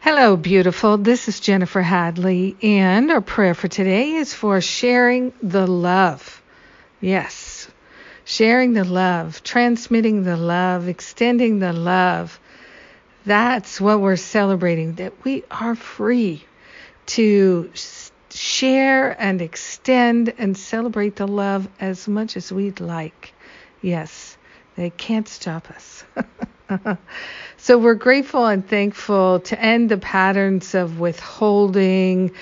Hello, 0.00 0.36
beautiful. 0.36 0.96
This 0.96 1.26
is 1.26 1.40
Jennifer 1.40 1.82
Hadley, 1.82 2.56
and 2.62 3.10
our 3.10 3.20
prayer 3.20 3.52
for 3.52 3.66
today 3.66 4.12
is 4.14 4.32
for 4.32 4.60
sharing 4.60 5.32
the 5.42 5.66
love. 5.66 6.40
Yes, 7.00 7.68
sharing 8.24 8.74
the 8.74 8.84
love, 8.84 9.42
transmitting 9.42 10.22
the 10.22 10.36
love, 10.36 10.86
extending 10.86 11.58
the 11.58 11.72
love. 11.72 12.38
That's 13.26 13.80
what 13.80 14.00
we're 14.00 14.14
celebrating, 14.14 14.94
that 14.94 15.24
we 15.24 15.42
are 15.50 15.74
free 15.74 16.44
to 17.06 17.72
share 18.30 19.20
and 19.20 19.42
extend 19.42 20.32
and 20.38 20.56
celebrate 20.56 21.16
the 21.16 21.26
love 21.26 21.68
as 21.80 22.06
much 22.06 22.36
as 22.36 22.52
we'd 22.52 22.78
like. 22.78 23.34
Yes, 23.82 24.38
they 24.76 24.90
can't 24.90 25.26
stop 25.26 25.68
us. 25.72 26.04
so 27.56 27.78
we're 27.78 27.94
grateful 27.94 28.46
and 28.46 28.68
thankful 28.68 29.40
to 29.40 29.60
end 29.60 29.90
the 29.90 29.98
patterns 29.98 30.74
of 30.74 31.00
withholding 31.00 32.32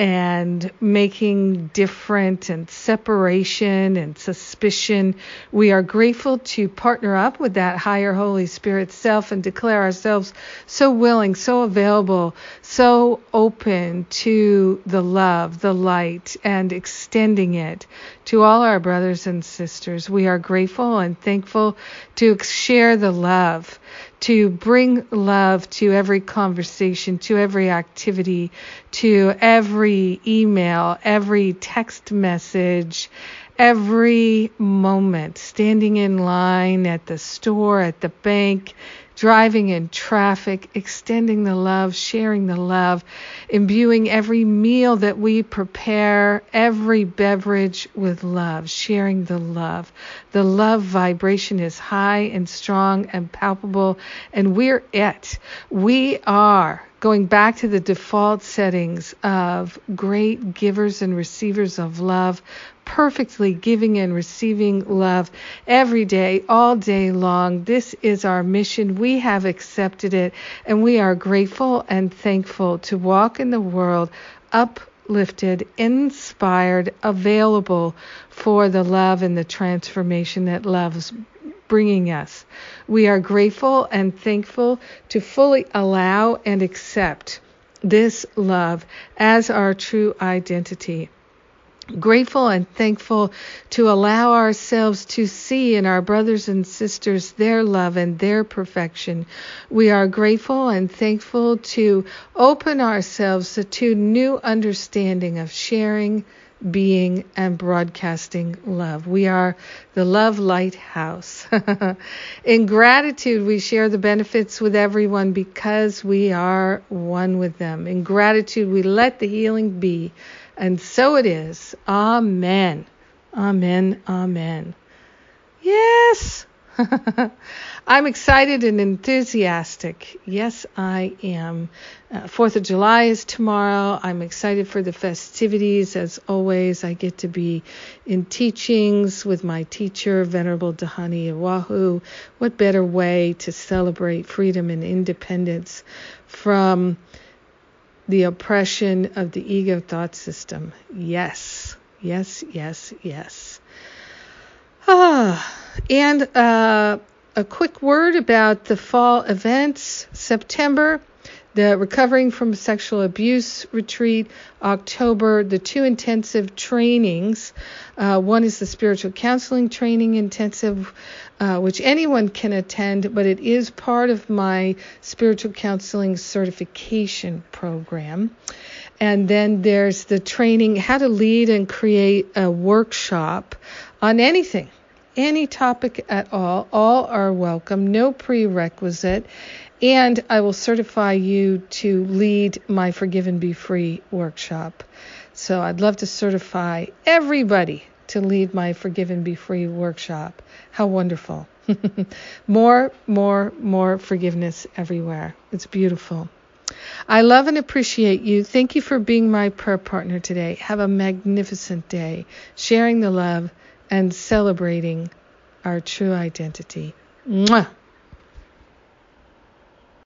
and 0.00 0.70
making 0.80 1.66
different 1.74 2.48
and 2.48 2.70
separation 2.70 3.98
and 3.98 4.16
suspicion. 4.16 5.14
We 5.52 5.72
are 5.72 5.82
grateful 5.82 6.38
to 6.38 6.70
partner 6.70 7.14
up 7.14 7.38
with 7.38 7.54
that 7.54 7.76
higher 7.76 8.14
Holy 8.14 8.46
Spirit 8.46 8.92
self 8.92 9.30
and 9.30 9.42
declare 9.42 9.82
ourselves 9.82 10.32
so 10.64 10.90
willing, 10.90 11.34
so 11.34 11.64
available, 11.64 12.34
so 12.62 13.20
open 13.34 14.06
to 14.08 14.80
the 14.86 15.02
love, 15.02 15.60
the 15.60 15.74
light, 15.74 16.34
and 16.42 16.72
extending 16.72 17.52
it 17.52 17.86
to 18.24 18.42
all 18.42 18.62
our 18.62 18.80
brothers 18.80 19.26
and 19.26 19.44
sisters. 19.44 20.08
We 20.08 20.26
are 20.28 20.38
grateful 20.38 20.98
and 20.98 21.20
thankful 21.20 21.76
to 22.16 22.38
share 22.42 22.96
the 22.96 23.12
love 23.12 23.78
to 24.20 24.50
bring 24.50 25.06
love 25.10 25.68
to 25.70 25.92
every 25.92 26.20
conversation, 26.20 27.18
to 27.18 27.38
every 27.38 27.70
activity, 27.70 28.50
to 28.92 29.34
every 29.40 30.20
email, 30.26 30.98
every 31.02 31.54
text 31.54 32.12
message, 32.12 33.10
every 33.58 34.50
moment, 34.58 35.38
standing 35.38 35.96
in 35.96 36.18
line 36.18 36.86
at 36.86 37.06
the 37.06 37.18
store, 37.18 37.80
at 37.80 38.00
the 38.00 38.08
bank, 38.08 38.74
driving 39.20 39.68
in 39.68 39.86
traffic, 39.90 40.70
extending 40.72 41.44
the 41.44 41.54
love, 41.54 41.94
sharing 41.94 42.46
the 42.46 42.56
love, 42.56 43.04
imbuing 43.50 44.08
every 44.08 44.46
meal 44.46 44.96
that 44.96 45.18
we 45.18 45.42
prepare, 45.42 46.42
every 46.54 47.04
beverage 47.04 47.86
with 47.94 48.24
love, 48.24 48.70
sharing 48.70 49.24
the 49.24 49.36
love. 49.36 49.92
The 50.32 50.42
love 50.42 50.80
vibration 50.80 51.60
is 51.60 51.78
high 51.78 52.30
and 52.32 52.48
strong 52.48 53.10
and 53.12 53.30
palpable, 53.30 53.98
and 54.32 54.56
we're 54.56 54.82
it. 54.90 55.38
We 55.68 56.20
are 56.26 56.82
going 57.00 57.24
back 57.24 57.56
to 57.56 57.68
the 57.68 57.80
default 57.80 58.42
settings 58.42 59.14
of 59.22 59.78
great 59.96 60.52
givers 60.52 61.00
and 61.00 61.16
receivers 61.16 61.78
of 61.78 61.98
love, 61.98 62.42
perfectly 62.84 63.54
giving 63.54 63.98
and 63.98 64.14
receiving 64.14 64.80
love 64.86 65.30
every 65.66 66.04
day, 66.04 66.44
all 66.48 66.76
day 66.76 67.10
long. 67.10 67.64
This 67.64 67.94
is 68.02 68.26
our 68.26 68.42
mission. 68.42 68.96
We 68.96 69.18
have 69.20 69.46
accepted 69.46 70.12
it, 70.12 70.34
and 70.66 70.82
we 70.82 70.98
are 70.98 71.14
grateful 71.14 71.86
and 71.88 72.12
thankful 72.12 72.78
to 72.80 72.98
walk 72.98 73.40
in 73.40 73.50
the 73.50 73.60
world 73.60 74.10
uplifted, 74.52 75.66
inspired, 75.78 76.94
available 77.02 77.94
for 78.28 78.68
the 78.68 78.82
love 78.82 79.22
and 79.22 79.38
the 79.38 79.44
transformation 79.44 80.44
that 80.44 80.66
love's 80.66 81.12
bringing 81.70 82.10
us. 82.10 82.44
We 82.86 83.06
are 83.06 83.20
grateful 83.20 83.88
and 83.90 84.14
thankful 84.20 84.78
to 85.08 85.20
fully 85.20 85.64
allow 85.72 86.40
and 86.44 86.60
accept 86.60 87.40
this 87.80 88.26
love 88.36 88.84
as 89.16 89.48
our 89.48 89.72
true 89.72 90.14
identity 90.20 91.08
grateful 91.98 92.48
and 92.48 92.68
thankful 92.74 93.32
to 93.70 93.90
allow 93.90 94.32
ourselves 94.34 95.04
to 95.06 95.26
see 95.26 95.74
in 95.74 95.86
our 95.86 96.02
brothers 96.02 96.48
and 96.48 96.66
sisters 96.66 97.32
their 97.32 97.64
love 97.64 97.96
and 97.96 98.18
their 98.18 98.44
perfection. 98.44 99.26
We 99.70 99.90
are 99.90 100.06
grateful 100.06 100.68
and 100.68 100.90
thankful 100.90 101.56
to 101.58 102.04
open 102.36 102.80
ourselves 102.80 103.58
to 103.68 103.94
new 103.94 104.38
understanding 104.42 105.38
of 105.38 105.50
sharing 105.50 106.24
being 106.68 107.24
and 107.36 107.56
broadcasting 107.56 108.56
love. 108.66 109.06
We 109.06 109.26
are 109.28 109.56
the 109.94 110.04
Love 110.04 110.38
Lighthouse. 110.38 111.46
In 112.44 112.66
gratitude, 112.66 113.46
we 113.46 113.58
share 113.58 113.88
the 113.88 113.98
benefits 113.98 114.60
with 114.60 114.76
everyone 114.76 115.32
because 115.32 116.04
we 116.04 116.32
are 116.32 116.82
one 116.88 117.38
with 117.38 117.58
them. 117.58 117.86
In 117.86 118.02
gratitude, 118.02 118.70
we 118.70 118.82
let 118.82 119.18
the 119.18 119.28
healing 119.28 119.80
be. 119.80 120.12
And 120.56 120.80
so 120.80 121.16
it 121.16 121.26
is. 121.26 121.74
Amen. 121.88 122.86
Amen. 123.34 124.02
Amen. 124.08 124.74
Yes. 125.62 126.46
I'm 127.86 128.06
excited 128.06 128.64
and 128.64 128.80
enthusiastic. 128.80 130.20
Yes, 130.24 130.66
I 130.76 131.16
am. 131.22 131.68
Uh, 132.12 132.26
Fourth 132.26 132.56
of 132.56 132.62
July 132.62 133.04
is 133.04 133.24
tomorrow. 133.24 133.98
I'm 134.02 134.22
excited 134.22 134.68
for 134.68 134.82
the 134.82 134.92
festivities. 134.92 135.96
As 135.96 136.20
always, 136.28 136.84
I 136.84 136.94
get 136.94 137.18
to 137.18 137.28
be 137.28 137.62
in 138.06 138.24
teachings 138.24 139.24
with 139.24 139.44
my 139.44 139.64
teacher, 139.64 140.24
Venerable 140.24 140.72
Dhyani 140.72 141.26
Ywahoo. 141.28 142.02
What 142.38 142.56
better 142.56 142.84
way 142.84 143.34
to 143.40 143.52
celebrate 143.52 144.26
freedom 144.26 144.70
and 144.70 144.84
independence 144.84 145.82
from 146.26 146.96
the 148.08 148.24
oppression 148.24 149.12
of 149.16 149.32
the 149.32 149.54
ego 149.54 149.80
thought 149.80 150.14
system? 150.14 150.72
Yes, 150.94 151.76
yes, 152.00 152.42
yes, 152.52 152.94
yes. 153.02 153.60
Ah, 154.92 155.54
and 155.88 156.36
uh, 156.36 156.98
a 157.36 157.44
quick 157.44 157.80
word 157.80 158.16
about 158.16 158.64
the 158.64 158.76
fall 158.76 159.22
events 159.22 160.08
September, 160.12 161.00
the 161.54 161.78
Recovering 161.78 162.32
from 162.32 162.56
Sexual 162.56 163.02
Abuse 163.02 163.66
Retreat, 163.70 164.28
October, 164.60 165.44
the 165.44 165.60
two 165.60 165.84
intensive 165.84 166.56
trainings. 166.56 167.52
Uh, 167.96 168.20
one 168.20 168.42
is 168.42 168.58
the 168.58 168.66
Spiritual 168.66 169.12
Counseling 169.12 169.68
Training 169.68 170.16
Intensive, 170.16 170.92
uh, 171.38 171.60
which 171.60 171.80
anyone 171.80 172.28
can 172.28 172.52
attend, 172.52 173.14
but 173.14 173.26
it 173.26 173.38
is 173.38 173.70
part 173.70 174.10
of 174.10 174.28
my 174.28 174.74
Spiritual 175.02 175.52
Counseling 175.52 176.16
Certification 176.16 177.44
Program. 177.52 178.34
And 178.98 179.28
then 179.28 179.62
there's 179.62 180.06
the 180.06 180.18
training, 180.18 180.74
how 180.74 180.98
to 180.98 181.08
lead 181.08 181.48
and 181.48 181.68
create 181.68 182.26
a 182.34 182.50
workshop 182.50 183.54
on 184.02 184.18
anything 184.18 184.68
any 185.16 185.46
topic 185.46 186.04
at 186.08 186.32
all. 186.32 186.68
All 186.72 187.06
are 187.06 187.32
welcome, 187.32 187.88
no 187.88 188.12
prerequisite. 188.12 189.26
And 189.82 190.22
I 190.28 190.40
will 190.40 190.52
certify 190.52 191.12
you 191.12 191.58
to 191.70 192.04
lead 192.04 192.62
my 192.68 192.90
Forgive 192.90 193.26
and 193.26 193.40
Be 193.40 193.52
Free 193.52 194.02
workshop. 194.10 194.84
So 195.32 195.62
I'd 195.62 195.80
love 195.80 195.96
to 195.98 196.06
certify 196.06 196.86
everybody 197.06 197.84
to 198.08 198.20
lead 198.20 198.52
my 198.52 198.72
Forgive 198.72 199.10
and 199.10 199.24
Be 199.24 199.34
Free 199.34 199.66
workshop. 199.66 200.42
How 200.70 200.86
wonderful. 200.86 201.48
more, 202.46 202.92
more, 203.06 203.52
more 203.58 203.98
forgiveness 203.98 204.66
everywhere. 204.76 205.34
It's 205.52 205.66
beautiful. 205.66 206.28
I 207.08 207.22
love 207.22 207.48
and 207.48 207.58
appreciate 207.58 208.22
you. 208.22 208.44
Thank 208.44 208.74
you 208.74 208.82
for 208.82 208.98
being 208.98 209.30
my 209.30 209.48
prayer 209.48 209.78
partner 209.78 210.20
today. 210.20 210.54
Have 210.56 210.78
a 210.78 210.88
magnificent 210.88 211.88
day, 211.88 212.26
sharing 212.54 213.00
the 213.00 213.10
love 213.10 213.50
and 213.90 214.14
celebrating 214.14 215.10
our 215.64 215.80
true 215.80 216.12
identity. 216.12 216.94
Mwah! 217.28 217.66